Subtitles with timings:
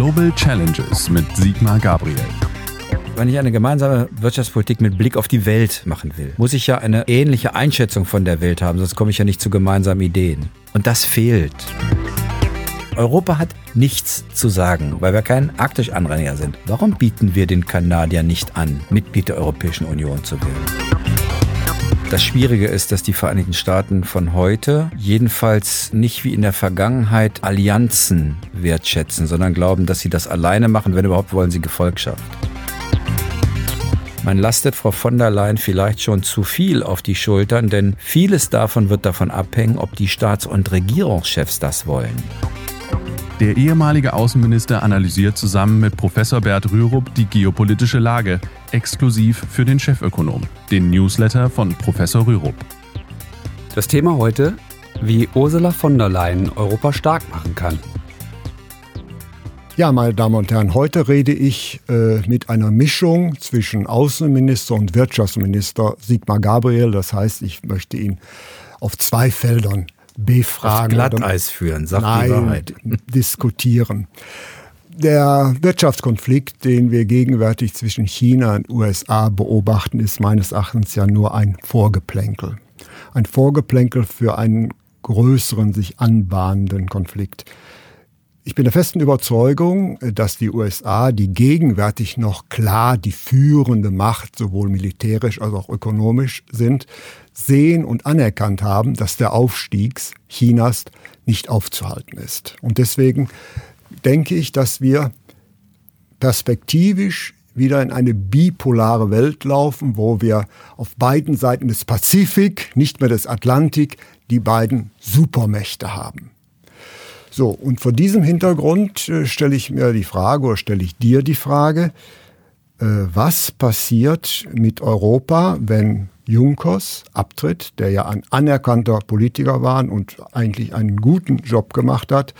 [0.00, 2.16] Global Challenges mit Sigmar Gabriel.
[3.16, 6.78] Wenn ich eine gemeinsame Wirtschaftspolitik mit Blick auf die Welt machen will, muss ich ja
[6.78, 10.48] eine ähnliche Einschätzung von der Welt haben, sonst komme ich ja nicht zu gemeinsamen Ideen.
[10.72, 11.52] Und das fehlt.
[12.96, 16.56] Europa hat nichts zu sagen, weil wir kein Arktisch-Anränger sind.
[16.64, 20.89] Warum bieten wir den Kanadiern nicht an, Mitglied der Europäischen Union zu werden?
[22.10, 27.44] Das Schwierige ist, dass die Vereinigten Staaten von heute jedenfalls nicht wie in der Vergangenheit
[27.44, 32.20] Allianzen wertschätzen, sondern glauben, dass sie das alleine machen, wenn überhaupt wollen sie Gefolgschaft.
[34.24, 38.50] Man lastet Frau von der Leyen vielleicht schon zu viel auf die Schultern, denn vieles
[38.50, 42.16] davon wird davon abhängen, ob die Staats- und Regierungschefs das wollen.
[43.40, 48.38] Der ehemalige Außenminister analysiert zusammen mit Professor Bert Rürup die geopolitische Lage,
[48.70, 52.54] exklusiv für den Chefökonom, den Newsletter von Professor Rürup.
[53.74, 54.52] Das Thema heute,
[55.00, 57.78] wie Ursula von der Leyen Europa stark machen kann.
[59.78, 64.94] Ja, meine Damen und Herren, heute rede ich äh, mit einer Mischung zwischen Außenminister und
[64.94, 66.90] Wirtschaftsminister Sigmar Gabriel.
[66.90, 68.18] Das heißt, ich möchte ihn
[68.80, 69.86] auf zwei Feldern
[70.24, 71.00] befragen.
[71.00, 72.74] Auf Glatteis führen, sagt nein, die Wahrheit.
[73.14, 74.08] diskutieren.
[75.02, 81.34] Der Wirtschaftskonflikt, den wir gegenwärtig zwischen China und USA beobachten, ist meines Erachtens ja nur
[81.34, 82.56] ein Vorgeplänkel.
[83.14, 87.44] Ein Vorgeplänkel für einen größeren, sich anbahnenden Konflikt.
[88.42, 94.38] Ich bin der festen Überzeugung, dass die USA, die gegenwärtig noch klar die führende Macht,
[94.38, 96.86] sowohl militärisch als auch ökonomisch sind,
[97.34, 100.86] sehen und anerkannt haben, dass der Aufstieg Chinas
[101.26, 102.56] nicht aufzuhalten ist.
[102.62, 103.28] Und deswegen
[104.06, 105.12] denke ich, dass wir
[106.18, 110.46] perspektivisch wieder in eine bipolare Welt laufen, wo wir
[110.78, 113.98] auf beiden Seiten des Pazifik, nicht mehr des Atlantik,
[114.30, 116.30] die beiden Supermächte haben.
[117.30, 121.22] So, und vor diesem Hintergrund äh, stelle ich mir die Frage oder stelle ich dir
[121.22, 121.92] die Frage,
[122.80, 130.16] äh, was passiert mit Europa, wenn Junkers abtritt, der ja ein anerkannter Politiker war und
[130.32, 132.34] eigentlich einen guten Job gemacht hat,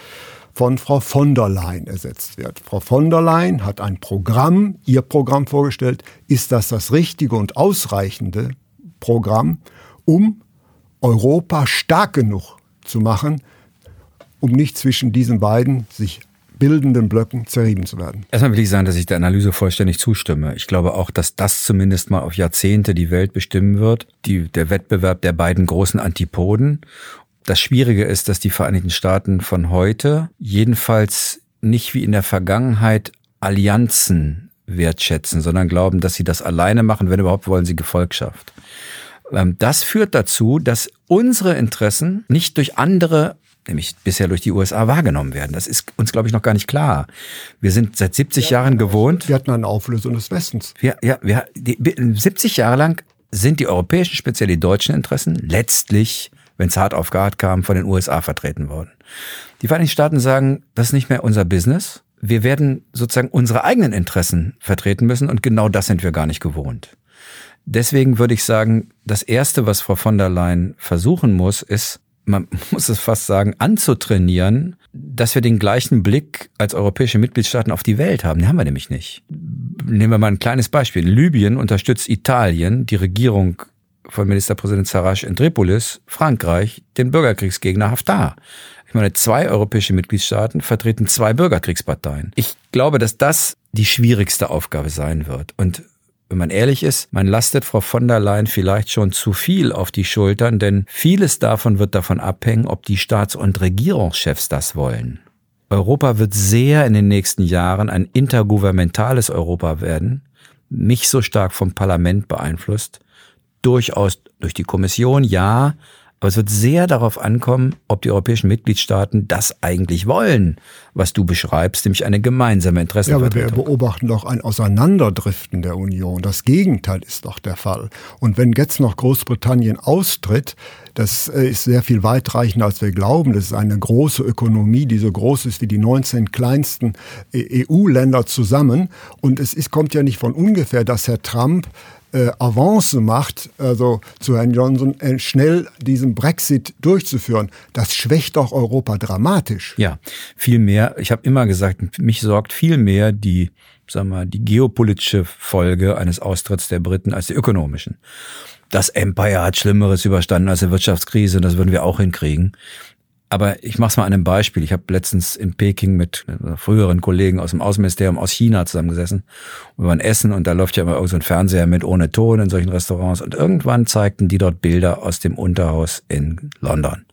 [0.53, 2.61] von Frau von der Leyen ersetzt wird.
[2.61, 6.03] Frau von der Leyen hat ein Programm, ihr Programm vorgestellt.
[6.27, 8.51] Ist das das richtige und ausreichende
[8.99, 9.59] Programm,
[10.05, 10.43] um
[11.01, 13.41] Europa stark genug zu machen,
[14.41, 16.21] um nicht zwischen diesen beiden sich
[16.59, 18.27] bildenden Blöcken zerrieben zu werden.
[18.31, 20.55] Erstmal will ich sagen, dass ich der Analyse vollständig zustimme.
[20.55, 24.71] Ich glaube auch, dass das zumindest mal auf Jahrzehnte die Welt bestimmen wird, die, der
[24.71, 26.83] Wettbewerb der beiden großen Antipoden.
[27.47, 33.11] Das Schwierige ist, dass die Vereinigten Staaten von heute jedenfalls nicht wie in der Vergangenheit
[33.41, 38.53] Allianzen wertschätzen, sondern glauben, dass sie das alleine machen, wenn überhaupt wollen sie Gefolgschaft.
[39.33, 43.37] Ähm, das führt dazu, dass unsere Interessen nicht durch andere
[43.71, 45.53] nämlich bisher durch die USA wahrgenommen werden.
[45.53, 47.07] Das ist uns, glaube ich, noch gar nicht klar.
[47.61, 49.29] Wir sind seit 70 ja, Jahren gewohnt.
[49.29, 50.75] Wir hatten eine Auflösung des Westens.
[50.81, 56.31] Wir, ja, wir, die, 70 Jahre lang sind die europäischen, speziell die deutschen Interessen, letztlich,
[56.57, 58.91] wenn es hart auf hart kam, von den USA vertreten worden.
[59.63, 62.03] Die Vereinigten Staaten sagen, das ist nicht mehr unser Business.
[62.21, 66.41] Wir werden sozusagen unsere eigenen Interessen vertreten müssen und genau das sind wir gar nicht
[66.41, 66.97] gewohnt.
[67.65, 72.01] Deswegen würde ich sagen, das Erste, was Frau von der Leyen versuchen muss, ist,
[72.31, 77.83] man muss es fast sagen, anzutrainieren, dass wir den gleichen Blick als europäische Mitgliedstaaten auf
[77.83, 78.41] die Welt haben.
[78.41, 79.23] Den haben wir nämlich nicht.
[79.29, 81.09] Nehmen wir mal ein kleines Beispiel.
[81.09, 83.63] Libyen unterstützt Italien, die Regierung
[84.09, 88.37] von Ministerpräsident Sarraj in Tripolis, Frankreich, den Bürgerkriegsgegner Haftar.
[88.89, 92.33] Ich meine, zwei europäische Mitgliedstaaten vertreten zwei Bürgerkriegsparteien.
[92.35, 95.55] Ich glaube, dass das die schwierigste Aufgabe sein wird.
[95.57, 95.85] Und
[96.31, 99.91] wenn man ehrlich ist, man lastet Frau von der Leyen vielleicht schon zu viel auf
[99.91, 105.19] die Schultern, denn vieles davon wird davon abhängen, ob die Staats- und Regierungschefs das wollen.
[105.71, 110.23] Europa wird sehr in den nächsten Jahren ein intergouvernementales Europa werden,
[110.69, 113.01] nicht so stark vom Parlament beeinflusst,
[113.63, 115.75] durchaus durch die Kommission, ja,
[116.21, 120.57] aber es wird sehr darauf ankommen, ob die europäischen Mitgliedstaaten das eigentlich wollen,
[120.93, 123.41] was du beschreibst, nämlich eine gemeinsame Interessenvertretung.
[123.41, 126.21] Ja, aber wir beobachten doch ein Auseinanderdriften der Union.
[126.21, 127.89] Das Gegenteil ist doch der Fall.
[128.19, 130.57] Und wenn jetzt noch Großbritannien austritt,
[130.93, 133.33] das äh, ist sehr viel weitreichender, als wir glauben.
[133.33, 136.93] Das ist eine große Ökonomie, die so groß ist wie die 19 kleinsten
[137.35, 138.91] EU-Länder zusammen.
[139.23, 141.67] Und es ist, kommt ja nicht von ungefähr, dass Herr Trump
[142.13, 148.53] äh, Avance macht, also zu Herrn Johnson, äh, schnell diesen Brexit durchzuführen, das schwächt doch
[148.53, 149.75] Europa dramatisch.
[149.77, 149.99] Ja,
[150.37, 150.97] viel mehr.
[150.99, 153.51] Ich habe immer gesagt, mich sorgt viel mehr die,
[153.89, 157.99] sag mal, die geopolitische Folge eines Austritts der Briten als die ökonomischen.
[158.71, 162.57] Das Empire hat Schlimmeres überstanden als die Wirtschaftskrise, das würden wir auch hinkriegen.
[163.33, 164.65] Aber ich mache es mal an einem Beispiel.
[164.65, 169.23] Ich habe letztens in Peking mit früheren Kollegen aus dem Außenministerium aus China zusammengesessen.
[169.77, 172.41] Wir waren essen und da läuft ja immer irgend so ein Fernseher mit ohne Ton
[172.41, 173.21] in solchen Restaurants.
[173.21, 177.05] Und irgendwann zeigten die dort Bilder aus dem Unterhaus in London.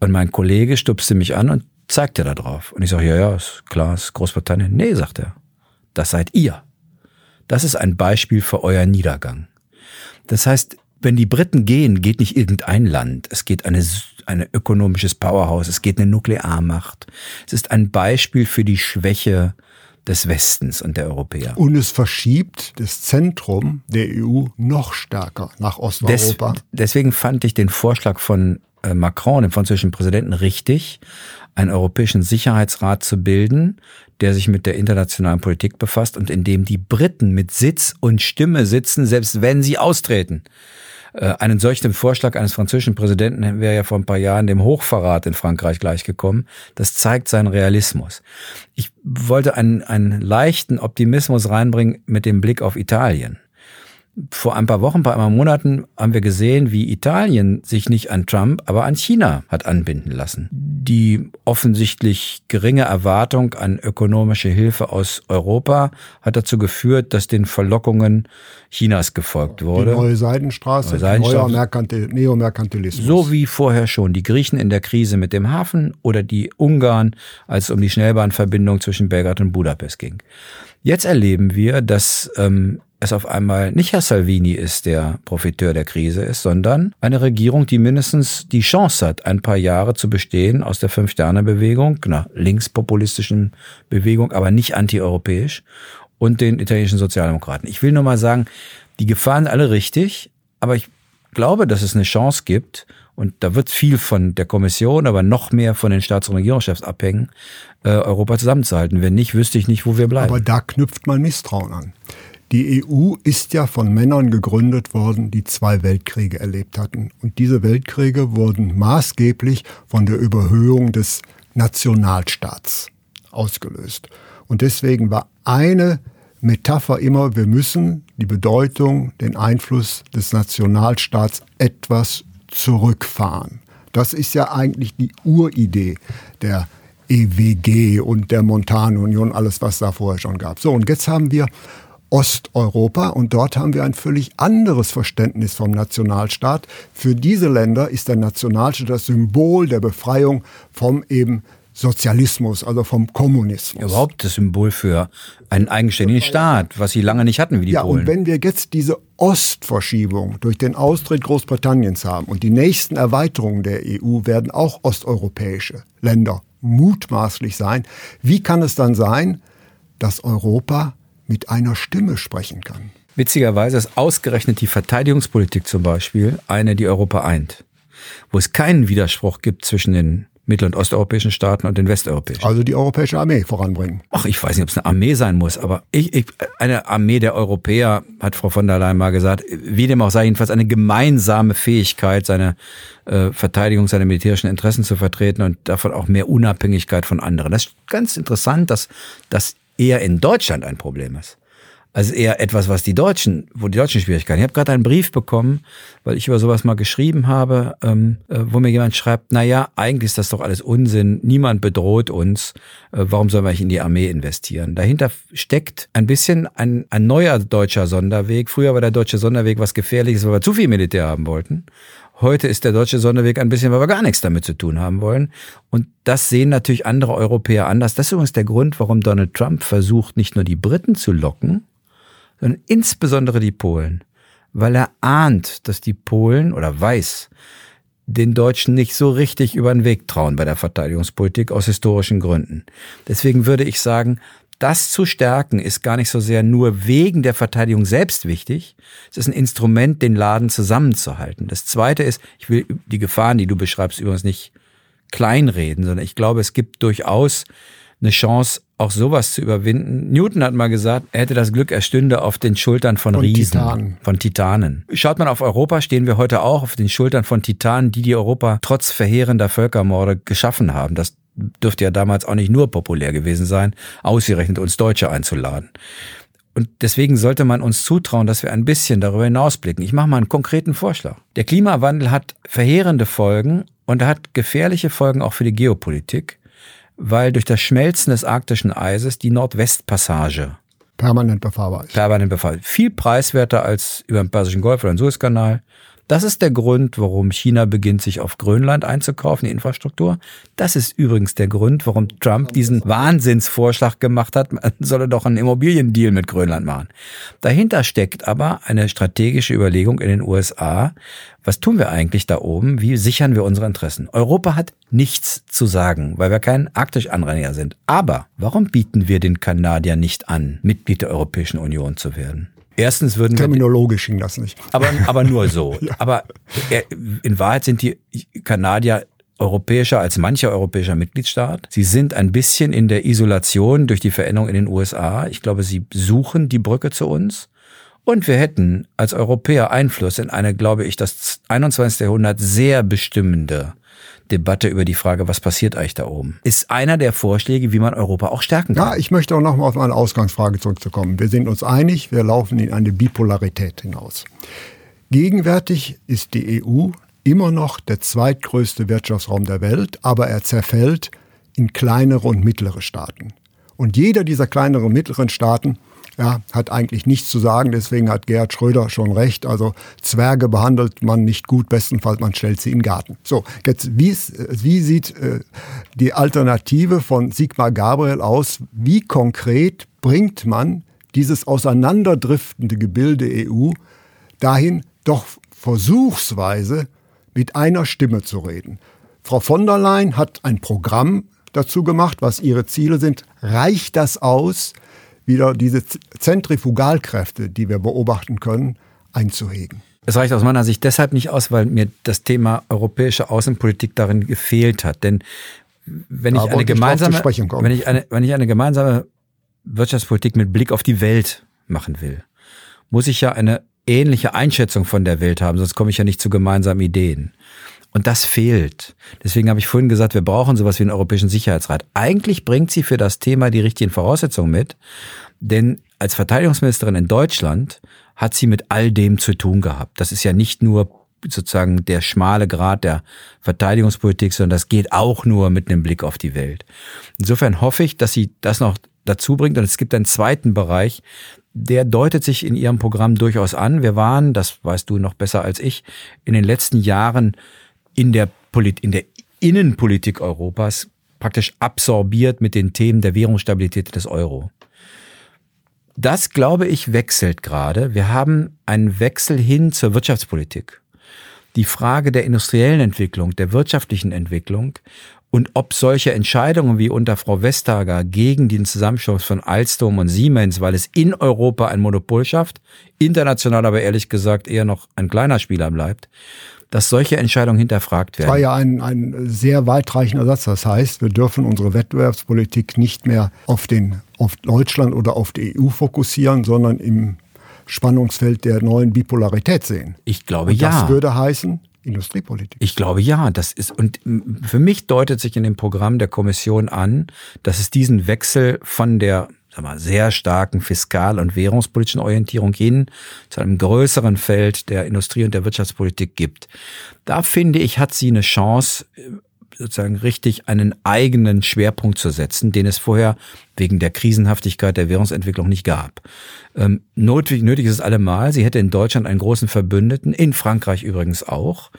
[0.00, 2.72] Und mein Kollege stupste mich an und zeigte da drauf.
[2.72, 4.76] Und ich sage, ja, ja, ist klar, ist Großbritannien.
[4.76, 5.34] Nee, sagt er.
[5.94, 6.62] Das seid ihr.
[7.48, 9.48] Das ist ein Beispiel für euer Niedergang.
[10.26, 13.28] Das heißt, wenn die Briten gehen, geht nicht irgendein Land.
[13.30, 13.84] Es geht eine,
[14.28, 15.68] eine ökonomisches Powerhouse.
[15.68, 17.06] Es geht eine Nuklearmacht.
[17.46, 19.54] Es ist ein Beispiel für die Schwäche
[20.06, 21.56] des Westens und der Europäer.
[21.56, 26.52] Und es verschiebt das Zentrum der EU noch stärker nach Osteuropa.
[26.52, 31.00] Des, deswegen fand ich den Vorschlag von äh, Macron, dem französischen Präsidenten, richtig,
[31.54, 33.80] einen europäischen Sicherheitsrat zu bilden,
[34.20, 38.22] der sich mit der internationalen Politik befasst und in dem die Briten mit Sitz und
[38.22, 40.42] Stimme sitzen, selbst wenn sie austreten.
[41.12, 45.26] Äh, einen solchen Vorschlag eines französischen Präsidenten wäre ja vor ein paar Jahren dem Hochverrat
[45.26, 46.48] in Frankreich gleichgekommen.
[46.74, 48.22] Das zeigt seinen Realismus.
[48.74, 53.38] Ich wollte einen, einen leichten Optimismus reinbringen mit dem Blick auf Italien
[54.30, 58.26] vor ein paar Wochen, ein paar Monaten haben wir gesehen, wie Italien sich nicht an
[58.26, 60.48] Trump, aber an China hat anbinden lassen.
[60.52, 68.28] Die offensichtlich geringe Erwartung an ökonomische Hilfe aus Europa hat dazu geführt, dass den Verlockungen
[68.70, 69.92] Chinas gefolgt wurde.
[69.92, 73.06] Die neue Seidenstraße, neue neuer Merkantil Neomerkantilismus.
[73.06, 77.16] So wie vorher schon die Griechen in der Krise mit dem Hafen oder die Ungarn,
[77.46, 80.18] als es um die Schnellbahnverbindung zwischen Belgrad und Budapest ging.
[80.82, 85.84] Jetzt erleben wir, dass ähm, es auf einmal nicht Herr Salvini ist, der Profiteur der
[85.84, 90.62] Krise ist, sondern eine Regierung, die mindestens die Chance hat, ein paar Jahre zu bestehen
[90.62, 93.52] aus der Fünf-Sterne-Bewegung, einer linkspopulistischen
[93.90, 95.62] Bewegung, aber nicht antieuropäisch,
[96.18, 97.68] und den italienischen Sozialdemokraten.
[97.68, 98.46] Ich will nur mal sagen,
[99.00, 100.30] die Gefahren alle richtig,
[100.60, 100.88] aber ich
[101.34, 105.52] glaube, dass es eine Chance gibt, und da wird viel von der Kommission, aber noch
[105.52, 107.30] mehr von den Staats- und Regierungschefs abhängen,
[107.84, 109.02] äh, Europa zusammenzuhalten.
[109.02, 110.30] Wenn nicht, wüsste ich nicht, wo wir bleiben.
[110.30, 111.92] Aber da knüpft man Misstrauen an.
[112.52, 117.10] Die EU ist ja von Männern gegründet worden, die zwei Weltkriege erlebt hatten.
[117.22, 121.22] Und diese Weltkriege wurden maßgeblich von der Überhöhung des
[121.54, 122.88] Nationalstaats
[123.30, 124.08] ausgelöst.
[124.48, 126.00] Und deswegen war eine
[126.42, 133.60] Metapher immer, wir müssen die Bedeutung, den Einfluss des Nationalstaats etwas zurückfahren.
[133.92, 135.96] Das ist ja eigentlich die Uridee
[136.40, 136.68] der
[137.08, 140.58] EWG und der Montanunion, alles was da vorher schon gab.
[140.58, 141.46] So, und jetzt haben wir
[142.08, 146.66] Osteuropa und dort haben wir ein völlig anderes Verständnis vom Nationalstaat.
[146.92, 153.12] Für diese Länder ist der Nationalstaat das Symbol der Befreiung vom eben Sozialismus, also vom
[153.12, 153.84] Kommunismus.
[153.84, 155.08] Überhaupt das Symbol für
[155.48, 158.00] einen eigenständigen Staat, was sie lange nicht hatten wie die ja, Polen.
[158.00, 163.62] Und wenn wir jetzt diese Ostverschiebung durch den Austritt Großbritanniens haben und die nächsten Erweiterungen
[163.62, 167.84] der EU werden auch osteuropäische Länder mutmaßlich sein,
[168.20, 169.42] wie kann es dann sein,
[169.98, 170.94] dass Europa
[171.26, 172.90] mit einer Stimme sprechen kann.
[173.14, 177.64] Witzigerweise ist ausgerechnet die Verteidigungspolitik zum Beispiel eine, die Europa eint,
[178.30, 182.44] wo es keinen Widerspruch gibt zwischen den mittel- und osteuropäischen Staaten und den westeuropäischen.
[182.44, 184.02] Also die europäische Armee voranbringen.
[184.10, 186.26] Ach, ich weiß nicht, ob es eine Armee sein muss, aber ich, ich,
[186.58, 190.24] eine Armee der Europäer, hat Frau von der Leyen mal gesagt, wie dem auch sei,
[190.24, 192.56] jedenfalls eine gemeinsame Fähigkeit, seine
[193.04, 197.52] äh, Verteidigung, seine militärischen Interessen zu vertreten und davon auch mehr Unabhängigkeit von anderen.
[197.52, 198.88] Das ist ganz interessant, dass
[199.30, 201.38] das eher in Deutschland ein Problem ist.
[201.94, 204.38] Also eher etwas, was die Deutschen, wo die Deutschen Schwierigkeiten.
[204.38, 205.60] Ich habe gerade einen Brief bekommen,
[206.04, 209.68] weil ich über sowas mal geschrieben habe, ähm, äh, wo mir jemand schreibt, na ja,
[209.76, 212.54] eigentlich ist das doch alles Unsinn, niemand bedroht uns,
[212.92, 214.74] äh, warum wir nicht in die Armee investieren?
[214.74, 218.48] Dahinter steckt ein bisschen ein, ein neuer deutscher Sonderweg.
[218.48, 221.66] Früher war der deutsche Sonderweg was Gefährliches, weil wir zu viel Militär haben wollten.
[222.22, 225.00] Heute ist der deutsche Sonderweg ein bisschen, weil wir gar nichts damit zu tun haben
[225.02, 225.32] wollen.
[225.70, 227.94] Und das sehen natürlich andere Europäer anders.
[227.94, 231.64] Das ist übrigens der Grund, warum Donald Trump versucht, nicht nur die Briten zu locken,
[232.42, 234.02] sondern insbesondere die Polen.
[234.52, 237.30] Weil er ahnt, dass die Polen oder weiß,
[238.06, 242.66] den Deutschen nicht so richtig über den Weg trauen bei der Verteidigungspolitik aus historischen Gründen.
[243.06, 244.18] Deswegen würde ich sagen,
[244.58, 248.76] das zu stärken ist gar nicht so sehr nur wegen der Verteidigung selbst wichtig.
[249.10, 251.46] Es ist ein Instrument, den Laden zusammenzuhalten.
[251.46, 254.52] Das zweite ist, ich will die Gefahren, die du beschreibst, übrigens nicht
[255.12, 257.44] kleinreden, sondern ich glaube, es gibt durchaus
[258.02, 260.10] eine Chance, auch sowas zu überwinden.
[260.12, 263.22] Newton hat mal gesagt, er hätte das Glück, er stünde auf den Schultern von, von
[263.22, 263.96] Riesen, Titanen.
[264.02, 264.84] von Titanen.
[264.92, 268.16] Schaut man auf Europa, stehen wir heute auch auf den Schultern von Titanen, die die
[268.16, 270.96] Europa trotz verheerender Völkermorde geschaffen haben.
[270.96, 275.70] Das dürfte ja damals auch nicht nur populär gewesen sein, ausgerechnet uns Deutsche einzuladen.
[276.54, 279.82] Und deswegen sollte man uns zutrauen, dass wir ein bisschen darüber hinausblicken.
[279.82, 281.16] Ich mache mal einen konkreten Vorschlag.
[281.36, 286.38] Der Klimawandel hat verheerende Folgen und er hat gefährliche Folgen auch für die Geopolitik,
[287.02, 290.56] weil durch das Schmelzen des arktischen Eises die Nordwestpassage
[291.02, 291.94] permanent befahrbar ist.
[291.94, 292.60] Permanent befahrbar.
[292.62, 295.62] Viel preiswerter als über den Persischen Golf oder den Suezkanal.
[296.12, 300.18] Das ist der Grund, warum China beginnt, sich auf Grönland einzukaufen, die Infrastruktur.
[300.56, 305.38] Das ist übrigens der Grund, warum Trump diesen Wahnsinnsvorschlag gemacht hat, man solle doch einen
[305.38, 306.88] Immobiliendeal mit Grönland machen.
[307.40, 310.92] Dahinter steckt aber eine strategische Überlegung in den USA.
[311.44, 312.82] Was tun wir eigentlich da oben?
[312.82, 314.10] Wie sichern wir unsere Interessen?
[314.12, 317.78] Europa hat nichts zu sagen, weil wir kein Arktisch-Anrainer sind.
[317.86, 322.51] Aber warum bieten wir den Kanadiern nicht an, Mitglied der Europäischen Union zu werden?
[322.76, 324.58] Erstens würden Terminologisch ging das nicht.
[324.72, 325.76] Aber, aber nur so.
[325.80, 325.94] ja.
[325.98, 326.24] Aber
[326.70, 326.82] äh,
[327.22, 327.98] in Wahrheit sind die
[328.44, 329.06] Kanadier
[329.38, 331.66] europäischer als mancher europäischer Mitgliedstaat.
[331.70, 335.26] Sie sind ein bisschen in der Isolation durch die Veränderung in den USA.
[335.26, 337.48] Ich glaube, sie suchen die Brücke zu uns.
[338.04, 342.00] Und wir hätten als Europäer Einfluss in eine, glaube ich, das 21.
[342.00, 343.74] Jahrhundert sehr bestimmende
[344.30, 347.94] Debatte über die Frage, was passiert eigentlich da oben, ist einer der Vorschläge, wie man
[347.94, 348.92] Europa auch stärken kann.
[348.92, 351.18] Ja, ich möchte auch noch mal auf meine Ausgangsfrage zurückzukommen.
[351.18, 354.24] Wir sind uns einig, wir laufen in eine Bipolarität hinaus.
[355.10, 356.88] Gegenwärtig ist die EU
[357.24, 361.10] immer noch der zweitgrößte Wirtschaftsraum der Welt, aber er zerfällt
[361.54, 363.34] in kleinere und mittlere Staaten.
[363.76, 365.78] Und jeder dieser kleineren und mittleren Staaten
[366.18, 367.72] ja, hat eigentlich nichts zu sagen.
[367.72, 369.46] Deswegen hat Gerhard Schröder schon recht.
[369.46, 373.16] Also Zwerge behandelt man nicht gut, bestenfalls man stellt sie in den Garten.
[373.24, 375.40] So, jetzt wie, wie sieht äh,
[375.94, 378.58] die Alternative von Sigmar Gabriel aus?
[378.72, 383.70] Wie konkret bringt man dieses auseinanderdriftende Gebilde EU
[384.40, 386.88] dahin, doch versuchsweise
[387.34, 388.78] mit einer Stimme zu reden?
[389.22, 393.22] Frau von der Leyen hat ein Programm dazu gemacht, was ihre Ziele sind.
[393.40, 394.72] Reicht das aus?
[395.24, 398.76] Wieder diese Zentrifugalkräfte, die wir beobachten können,
[399.12, 399.82] einzuhegen.
[400.04, 404.26] Es reicht aus meiner Sicht deshalb nicht aus, weil mir das Thema europäische Außenpolitik darin
[404.26, 405.04] gefehlt hat.
[405.04, 405.22] Denn
[405.86, 409.06] wenn ich, eine gemeinsame, wenn, ich eine, wenn ich eine gemeinsame
[409.64, 412.24] Wirtschaftspolitik mit Blick auf die Welt machen will,
[412.90, 416.20] muss ich ja eine ähnliche Einschätzung von der Welt haben, sonst komme ich ja nicht
[416.20, 417.32] zu gemeinsamen Ideen.
[417.92, 418.96] Und das fehlt.
[419.22, 421.84] Deswegen habe ich vorhin gesagt, wir brauchen sowas wie einen Europäischen Sicherheitsrat.
[421.94, 424.76] Eigentlich bringt sie für das Thema die richtigen Voraussetzungen mit,
[425.40, 427.80] denn als Verteidigungsministerin in Deutschland
[428.16, 430.00] hat sie mit all dem zu tun gehabt.
[430.00, 430.90] Das ist ja nicht nur
[431.28, 433.02] sozusagen der schmale Grad der
[433.40, 436.64] Verteidigungspolitik, sondern das geht auch nur mit einem Blick auf die Welt.
[437.18, 439.58] Insofern hoffe ich, dass sie das noch dazu bringt.
[439.58, 441.02] Und es gibt einen zweiten Bereich,
[441.54, 443.82] der deutet sich in ihrem Programm durchaus an.
[443.82, 445.84] Wir waren, das weißt du noch besser als ich,
[446.24, 447.36] in den letzten Jahren
[447.94, 449.04] in der, Polit in der
[449.40, 454.50] Innenpolitik Europas praktisch absorbiert mit den Themen der Währungsstabilität des Euro.
[455.96, 457.94] Das, glaube ich, wechselt gerade.
[457.94, 460.80] Wir haben einen Wechsel hin zur Wirtschaftspolitik.
[461.54, 464.78] Die Frage der industriellen Entwicklung, der wirtschaftlichen Entwicklung
[465.30, 470.60] und ob solche Entscheidungen wie unter Frau Vestager gegen den Zusammenschluss von Alstom und Siemens,
[470.60, 472.60] weil es in Europa ein Monopol schafft,
[472.98, 476.08] international aber ehrlich gesagt eher noch ein kleiner Spieler bleibt,
[476.72, 478.28] dass solche Entscheidungen hinterfragt werden.
[478.28, 480.44] Das war ja ein, ein sehr weitreichender Satz.
[480.44, 485.54] Das heißt, wir dürfen unsere Wettbewerbspolitik nicht mehr auf, den, auf Deutschland oder auf die
[485.60, 487.18] EU fokussieren, sondern im
[487.66, 489.96] Spannungsfeld der neuen Bipolarität sehen.
[490.06, 490.70] Ich glaube und ja.
[490.70, 492.56] Das würde heißen, Industriepolitik.
[492.58, 494.00] Ich glaube ja, das ist und
[494.42, 497.08] für mich deutet sich in dem Programm der Kommission an,
[497.42, 502.86] dass es diesen Wechsel von der sag mal, sehr starken fiskal- und währungspolitischen Orientierung hin
[503.28, 506.48] zu einem größeren Feld der Industrie- und der Wirtschaftspolitik gibt.
[507.04, 508.86] Da finde ich, hat sie eine Chance,
[509.54, 513.16] sozusagen richtig einen eigenen Schwerpunkt zu setzen, den es vorher
[513.56, 516.00] wegen der Krisenhaftigkeit der Währungsentwicklung nicht gab.
[516.54, 518.32] Ähm, nötig, nötig ist es allemal.
[518.32, 521.70] Sie hätte in Deutschland einen großen Verbündeten, in Frankreich übrigens auch,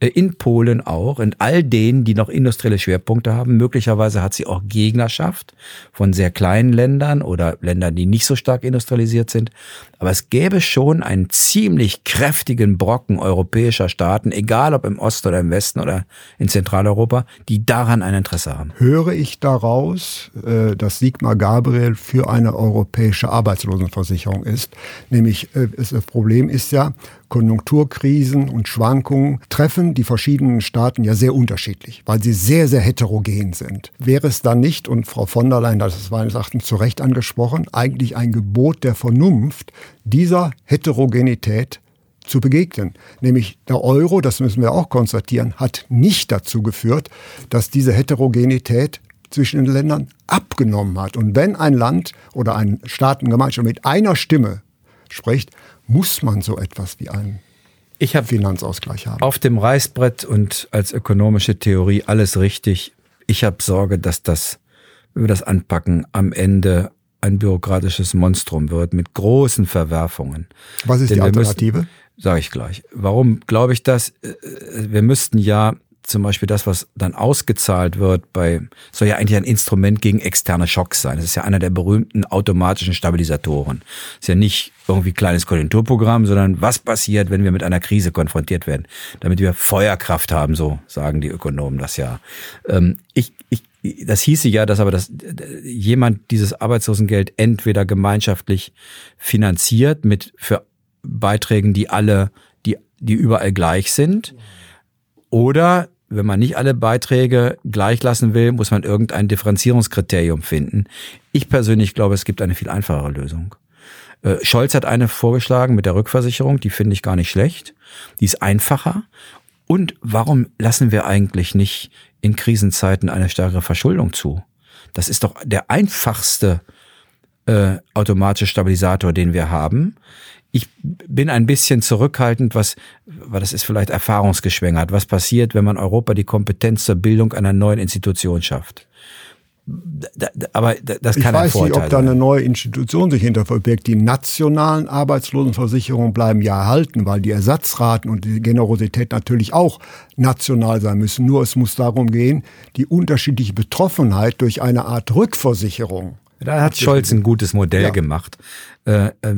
[0.00, 3.56] äh, in Polen auch, in all denen, die noch industrielle Schwerpunkte haben.
[3.58, 5.54] Möglicherweise hat sie auch Gegnerschaft
[5.92, 9.50] von sehr kleinen Ländern oder Ländern, die nicht so stark industrialisiert sind.
[9.98, 15.40] Aber es gäbe schon einen ziemlich kräftigen Brocken europäischer Staaten, egal ob im Osten oder
[15.40, 16.06] im Westen oder
[16.38, 18.72] in Zentraleuropa, die daran ein Interesse haben.
[18.78, 24.72] Höre ich daraus, äh, dass Sigmar Gabriel für eine europäische Arbeitslosenversicherung Versicherung ist.
[25.08, 26.94] Nämlich äh, das Problem ist ja,
[27.28, 33.52] Konjunkturkrisen und Schwankungen treffen die verschiedenen Staaten ja sehr unterschiedlich, weil sie sehr, sehr heterogen
[33.52, 33.92] sind.
[34.00, 37.00] Wäre es dann nicht, und Frau von der Leyen hat es meines Erachtens zu Recht
[37.00, 39.72] angesprochen, eigentlich ein Gebot der Vernunft,
[40.04, 41.80] dieser Heterogenität
[42.24, 42.94] zu begegnen.
[43.20, 47.08] Nämlich der Euro, das müssen wir auch konstatieren, hat nicht dazu geführt,
[47.48, 49.00] dass diese Heterogenität
[49.32, 51.16] zwischen den Ländern abgenommen hat.
[51.16, 54.62] Und wenn ein Land oder ein Staatengemeinschaft mit einer Stimme
[55.10, 55.50] spricht,
[55.86, 57.40] muss man so etwas wie einen
[57.98, 59.22] ich hab Finanzausgleich haben.
[59.22, 62.94] Auf dem Reißbrett und als ökonomische Theorie alles richtig.
[63.28, 64.58] Ich habe Sorge, dass das,
[65.14, 70.48] wenn wir das anpacken, am Ende ein bürokratisches Monstrum wird mit großen Verwerfungen.
[70.84, 71.86] Was ist Denn die Alternative?
[72.18, 72.82] Sage ich gleich.
[72.92, 74.10] Warum glaube ich das?
[74.22, 74.34] Äh,
[74.88, 79.44] Wir müssten ja zum Beispiel das, was dann ausgezahlt wird, bei soll ja eigentlich ein
[79.44, 81.16] Instrument gegen externe Schocks sein.
[81.16, 83.78] Das ist ja einer der berühmten automatischen Stabilisatoren.
[83.80, 88.10] Das ist ja nicht irgendwie kleines Konjunkturprogramm, sondern was passiert, wenn wir mit einer Krise
[88.10, 88.86] konfrontiert werden,
[89.20, 92.20] damit wir Feuerkraft haben, so sagen die Ökonomen das ja.
[92.68, 93.62] Ähm, ich, ich,
[94.06, 95.10] das hieße ja, dass aber das,
[95.62, 98.72] jemand dieses Arbeitslosengeld entweder gemeinschaftlich
[99.16, 100.66] finanziert mit für
[101.02, 102.30] Beiträgen, die alle,
[102.66, 104.34] die, die überall gleich sind,
[105.30, 110.84] oder wenn man nicht alle Beiträge gleich lassen will, muss man irgendein Differenzierungskriterium finden.
[111.32, 113.54] Ich persönlich glaube, es gibt eine viel einfachere Lösung.
[114.22, 117.74] Äh, Scholz hat eine vorgeschlagen mit der Rückversicherung, die finde ich gar nicht schlecht.
[118.20, 119.04] Die ist einfacher.
[119.66, 121.90] Und warum lassen wir eigentlich nicht
[122.20, 124.42] in Krisenzeiten eine stärkere Verschuldung zu?
[124.92, 126.60] Das ist doch der einfachste
[127.46, 129.96] äh, automatische Stabilisator, den wir haben.
[130.54, 135.78] Ich bin ein bisschen zurückhaltend, was, weil das ist vielleicht erfahrungsgeschwängert, was passiert, wenn man
[135.78, 138.86] Europa die Kompetenz zur Bildung einer neuen Institution schafft.
[139.64, 142.42] Da, da, aber da- das Ich kann ein weiß nicht, Vorteil ob da eine neue
[142.42, 143.86] Institution sich hinter verbirgt.
[143.86, 149.78] Die nationalen Arbeitslosenversicherungen bleiben ja erhalten, weil die Ersatzraten und die Generosität natürlich auch
[150.16, 151.24] national sein müssen.
[151.26, 152.42] Nur es muss darum gehen,
[152.76, 156.18] die unterschiedliche Betroffenheit durch eine Art Rückversicherung.
[156.40, 157.90] Da hat Scholz ein gutes Modell Ja.
[157.90, 158.36] gemacht.
[158.84, 159.36] Äh, äh,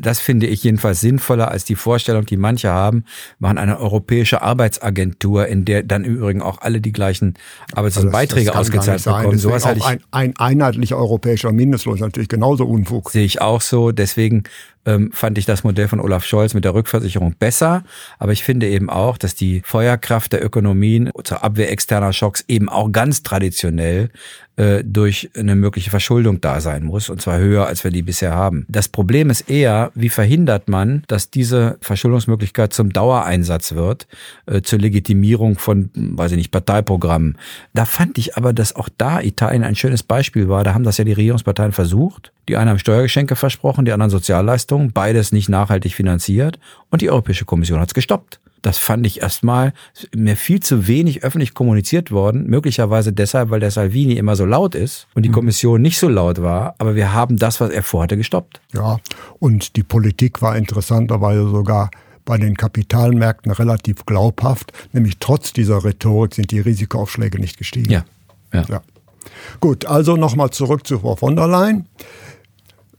[0.00, 3.04] Das finde ich jedenfalls sinnvoller als die Vorstellung, die manche haben,
[3.38, 7.34] machen eine europäische Arbeitsagentur, in der dann im Übrigen auch alle die gleichen
[7.72, 9.38] Arbeitslosenbeiträge Also das kann gar ausgezahlt bekommen.
[9.38, 13.10] Sowas auch ein, ein einheitlicher europäischer Mindestlohn ist natürlich genauso Unfug.
[13.10, 13.92] Sehe ich auch so.
[13.92, 14.44] Deswegen
[14.86, 17.82] ähm, fand ich das Modell von Olaf Scholz mit der Rückversicherung besser.
[18.18, 22.68] Aber ich finde eben auch, dass die Feuerkraft der Ökonomien zur Abwehr externer Schocks eben
[22.68, 24.10] auch ganz traditionell
[24.56, 27.10] äh, durch eine mögliche Verschuldung da sein muss.
[27.10, 28.65] Und zwar höher, als wir die bisher haben.
[28.68, 34.06] Das Problem ist eher, wie verhindert man, dass diese Verschuldungsmöglichkeit zum Dauereinsatz wird,
[34.46, 37.38] äh, zur Legitimierung von, weiß ich nicht, Parteiprogrammen.
[37.74, 40.64] Da fand ich aber, dass auch da Italien ein schönes Beispiel war.
[40.64, 42.32] Da haben das ja die Regierungsparteien versucht.
[42.48, 46.58] Die einen haben Steuergeschenke versprochen, die anderen Sozialleistungen, beides nicht nachhaltig finanziert.
[46.90, 48.40] Und die Europäische Kommission hat es gestoppt.
[48.62, 49.72] Das fand ich erstmal
[50.14, 52.46] mir viel zu wenig öffentlich kommuniziert worden.
[52.46, 56.42] Möglicherweise deshalb, weil der Salvini immer so laut ist und die Kommission nicht so laut
[56.42, 56.74] war.
[56.78, 58.60] Aber wir haben das, was er vorhatte, gestoppt.
[58.74, 58.98] Ja,
[59.38, 61.90] und die Politik war interessanterweise sogar
[62.24, 67.90] bei den Kapitalmärkten relativ glaubhaft, nämlich trotz dieser Rhetorik sind die Risikoaufschläge nicht gestiegen.
[67.90, 68.04] Ja.
[68.52, 68.64] ja.
[68.68, 68.82] Ja.
[69.60, 71.86] Gut, also nochmal zurück zu Frau von der Leyen.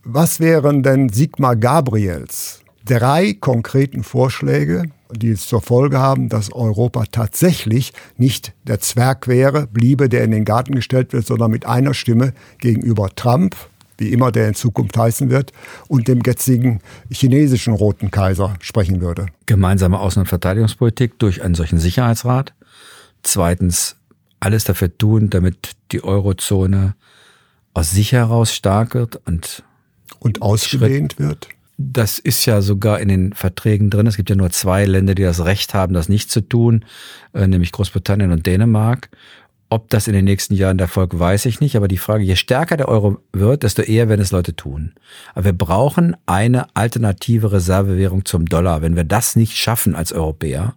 [0.02, 7.04] Was wären denn Sigmar Gabriels drei konkreten Vorschläge, die es zur Folge haben, dass Europa
[7.10, 11.94] tatsächlich nicht der Zwerg wäre, bliebe, der in den Garten gestellt wird, sondern mit einer
[11.94, 13.56] Stimme gegenüber Trump,
[13.96, 15.52] wie immer der in Zukunft heißen wird,
[15.88, 19.26] und dem jetzigen chinesischen Roten Kaiser sprechen würde?
[19.46, 22.54] Gemeinsame Außen- und Verteidigungspolitik durch einen solchen Sicherheitsrat.
[23.22, 23.96] Zweitens,
[24.40, 26.94] alles dafür tun, damit die Eurozone
[27.74, 29.64] aus sich heraus stark wird und
[30.20, 31.48] Und ausgedehnt wird?
[31.80, 34.08] Das ist ja sogar in den Verträgen drin.
[34.08, 36.84] Es gibt ja nur zwei Länder, die das Recht haben, das nicht zu tun,
[37.34, 39.10] äh, nämlich Großbritannien und Dänemark.
[39.70, 41.76] Ob das in den nächsten Jahren der Erfolg, weiß ich nicht.
[41.76, 44.92] Aber die Frage, je stärker der Euro wird, desto eher werden es Leute tun.
[45.34, 48.82] Aber wir brauchen eine alternative Reservewährung zum Dollar.
[48.82, 50.74] Wenn wir das nicht schaffen als Europäer,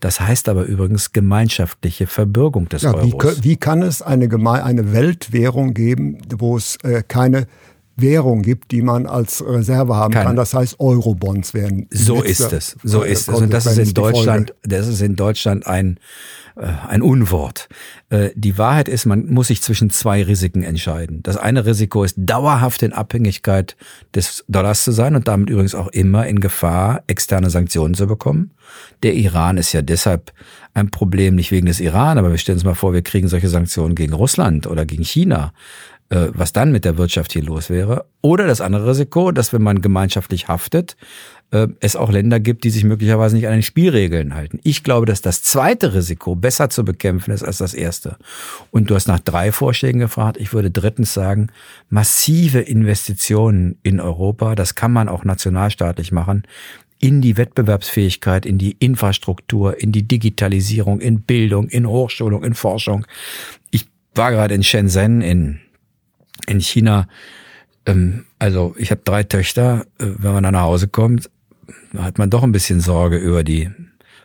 [0.00, 3.22] das heißt aber übrigens gemeinschaftliche Verbürgung des Ja, wie, Euros.
[3.38, 4.28] kö- wie kann es eine,
[4.62, 7.48] eine Weltwährung geben, wo es äh, keine
[8.00, 10.26] Währung gibt, die man als Reserve haben Keine.
[10.26, 10.36] kann?
[10.36, 11.86] Das heißt, Eurobonds werden.
[11.90, 12.76] So ist es.
[12.82, 13.34] So ist es.
[13.34, 13.94] Und das ist in.
[13.94, 15.98] Deutschland, das ist in Deutschland ein,
[16.56, 17.68] äh, ein Unwort.
[18.10, 21.22] Äh, Die Wahrheit ist, man muss sich zwischen zwei Risiken entscheiden.
[21.22, 23.76] Das eine Risiko ist dauerhaft in Abhängigkeit
[24.14, 28.52] des Dollars zu sein und damit übrigens auch immer in Gefahr, externe Sanktionen zu bekommen.
[29.02, 30.32] Der Iran ist ja deshalb
[30.74, 33.48] ein Problem, nicht wegen des Iran, aber wir stellen uns mal vor, wir kriegen solche
[33.48, 35.52] Sanktionen gegen Russland oder gegen China
[36.10, 38.06] äh, was dann mit der Wirtschaft hier los wäre.
[38.22, 40.96] Oder das andere Risiko, dass wenn man gemeinschaftlich haftet,
[41.50, 44.60] äh, es auch Länder gibt, die sich möglicherweise nicht an den Spielregeln halten.
[44.64, 48.16] Ich glaube, dass das zweite Risiko besser zu bekämpfen ist als das erste.
[48.70, 50.38] Und du hast nach drei Vorschlägen gefragt.
[50.38, 51.48] Ich würde drittens sagen,
[51.90, 56.44] massive Investitionen in Europa, das kann man auch nationalstaatlich machen,
[57.00, 63.06] in die Wettbewerbsfähigkeit, in die Infrastruktur, in die Digitalisierung, in Bildung, in Hochschulung, in Forschung.
[63.70, 65.60] Ich war gerade in Shenzhen in,
[66.48, 67.08] in China.
[67.86, 69.86] Ähm, also ich habe drei Töchter.
[69.98, 71.30] Äh, wenn man dann nach Hause kommt,
[71.96, 73.70] hat man doch ein bisschen Sorge über die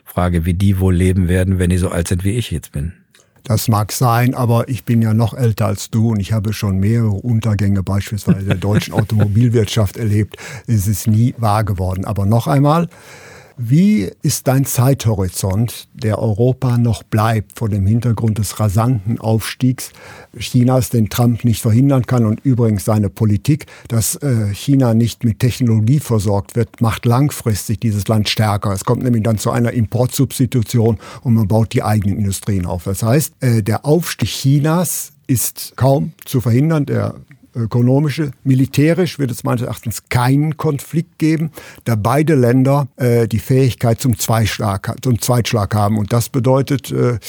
[0.05, 2.93] Frage, wie die wohl leben werden, wenn die so alt sind, wie ich jetzt bin.
[3.43, 6.77] Das mag sein, aber ich bin ja noch älter als du und ich habe schon
[6.77, 10.38] mehrere Untergänge beispielsweise der deutschen Automobilwirtschaft erlebt.
[10.65, 12.05] Es ist nie wahr geworden.
[12.05, 12.88] Aber noch einmal,
[13.57, 19.91] wie ist dein Zeithorizont, der Europa noch bleibt vor dem Hintergrund des rasanten Aufstiegs
[20.37, 25.39] Chinas, den Trump nicht verhindern kann und übrigens seine Politik, dass äh, China nicht mit
[25.39, 28.71] Technologie versorgt wird, macht langfristig dieses Land stärker.
[28.71, 32.85] Es kommt nämlich dann zu einer Importsubstitution und man baut die eigenen Industrien auf.
[32.85, 36.85] Das heißt, äh, der Aufstieg Chinas ist kaum zu verhindern.
[36.85, 37.15] Der
[37.55, 38.31] ökonomische.
[38.43, 41.51] Militärisch wird es meines Erachtens keinen Konflikt geben,
[41.85, 45.97] da beide Länder äh, die Fähigkeit zum Zweischlag, zum Zweitschlag haben.
[45.97, 47.19] Und das bedeutet äh,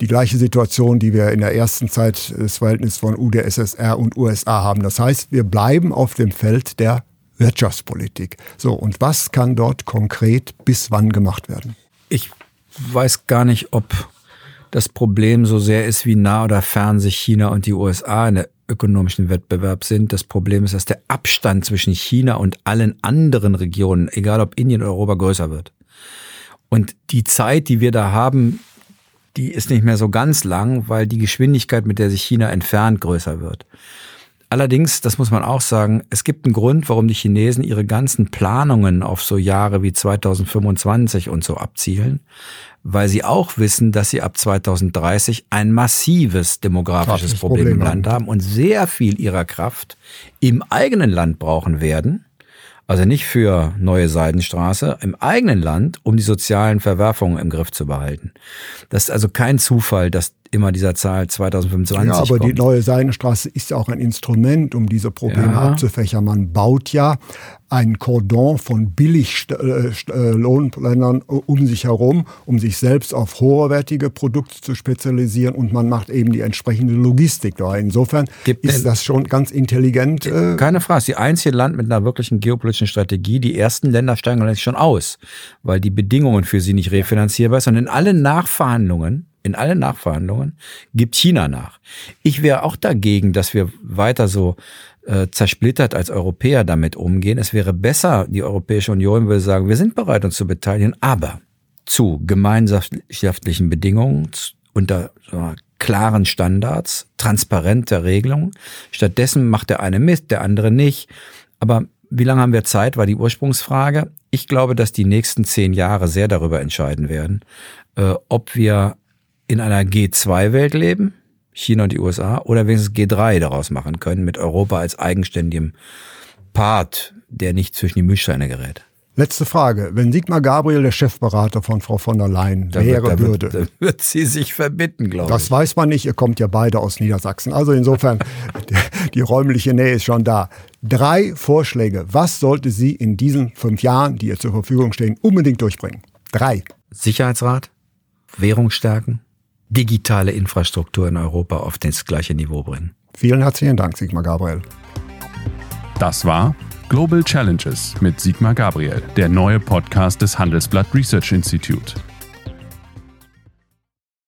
[0.00, 4.62] die gleiche Situation, die wir in der ersten Zeit des Verhältnisses von UdSSR und USA
[4.62, 4.82] haben.
[4.82, 7.04] Das heißt, wir bleiben auf dem Feld der
[7.38, 8.36] Wirtschaftspolitik.
[8.56, 11.76] So, und was kann dort konkret bis wann gemacht werden?
[12.08, 12.30] Ich
[12.92, 13.84] weiß gar nicht, ob
[14.70, 18.36] das Problem so sehr ist, wie nah oder fern sich China und die USA in
[18.36, 20.12] der ökonomischen Wettbewerb sind.
[20.12, 24.82] Das Problem ist, dass der Abstand zwischen China und allen anderen Regionen, egal ob Indien
[24.82, 25.72] oder Europa, größer wird.
[26.68, 28.60] Und die Zeit, die wir da haben,
[29.36, 33.00] die ist nicht mehr so ganz lang, weil die Geschwindigkeit, mit der sich China entfernt,
[33.00, 33.66] größer wird.
[34.50, 38.30] Allerdings, das muss man auch sagen, es gibt einen Grund, warum die Chinesen ihre ganzen
[38.30, 42.20] Planungen auf so Jahre wie 2025 und so abzielen,
[42.82, 48.06] weil sie auch wissen, dass sie ab 2030 ein massives demografisches Problem, Problem im Land
[48.06, 49.98] haben und sehr viel ihrer Kraft
[50.40, 52.24] im eigenen Land brauchen werden.
[52.86, 57.84] Also nicht für neue Seidenstraße, im eigenen Land, um die sozialen Verwerfungen im Griff zu
[57.84, 58.32] behalten.
[58.88, 62.50] Das ist also kein Zufall, dass immer dieser Zahl 2025 Ja, aber kommt.
[62.50, 65.70] die neue Seidenstraße ist ja auch ein Instrument, um diese Probleme ja.
[65.70, 66.24] abzufächern.
[66.24, 67.16] Man baut ja
[67.70, 74.74] ein Cordon von Billiglohnländern äh, um sich herum, um sich selbst auf hoherwertige Produkte zu
[74.74, 77.76] spezialisieren und man macht eben die entsprechende Logistik da.
[77.76, 80.24] Insofern Gibt ist das schon ganz intelligent.
[80.26, 83.38] Äh Keine Frage, die einzige Land mit einer wirklichen geopolitischen Strategie.
[83.38, 85.18] Die ersten Länder steigen allerdings schon aus,
[85.62, 87.74] weil die Bedingungen für sie nicht refinanzierbar sind.
[87.74, 90.56] Und in allen Nachverhandlungen in allen Nachverhandlungen
[90.94, 91.80] gibt China nach.
[92.22, 94.56] Ich wäre auch dagegen, dass wir weiter so
[95.06, 97.38] äh, zersplittert als Europäer damit umgehen.
[97.38, 101.40] Es wäre besser, die Europäische Union würde sagen, wir sind bereit, uns zu beteiligen, aber
[101.86, 104.30] zu gemeinschaftlichen Bedingungen,
[104.74, 108.50] unter so klaren Standards, transparenter Regelungen.
[108.90, 111.08] Stattdessen macht der eine Mist, der andere nicht.
[111.60, 114.10] Aber wie lange haben wir Zeit, war die Ursprungsfrage.
[114.30, 117.40] Ich glaube, dass die nächsten zehn Jahre sehr darüber entscheiden werden,
[117.96, 118.96] äh, ob wir
[119.48, 121.14] in einer G2-Welt leben,
[121.52, 125.72] China und die USA, oder wenigstens G3 daraus machen können, mit Europa als eigenständigem
[126.52, 128.84] Part, der nicht zwischen die Milchsteine gerät.
[129.18, 129.90] Letzte Frage.
[129.94, 133.48] Wenn Sigmar Gabriel der Chefberater von Frau von der Leyen da wäre, wird, würde.
[133.48, 135.36] Dann wird sie sich verbitten, glaube ich.
[135.36, 136.06] Das weiß man nicht.
[136.06, 137.52] Ihr kommt ja beide aus Niedersachsen.
[137.52, 138.20] Also insofern,
[138.70, 138.76] die,
[139.14, 140.50] die räumliche Nähe ist schon da.
[140.84, 142.04] Drei Vorschläge.
[142.08, 146.02] Was sollte sie in diesen fünf Jahren, die ihr zur Verfügung stehen, unbedingt durchbringen?
[146.30, 146.62] Drei.
[146.92, 147.70] Sicherheitsrat,
[148.36, 149.20] Währung stärken,
[149.70, 152.94] digitale Infrastruktur in Europa auf das gleiche Niveau bringen.
[153.14, 154.62] Vielen herzlichen Dank, Sigmar Gabriel.
[155.98, 156.54] Das war
[156.88, 161.94] Global Challenges mit Sigmar Gabriel, der neue Podcast des Handelsblatt Research Institute.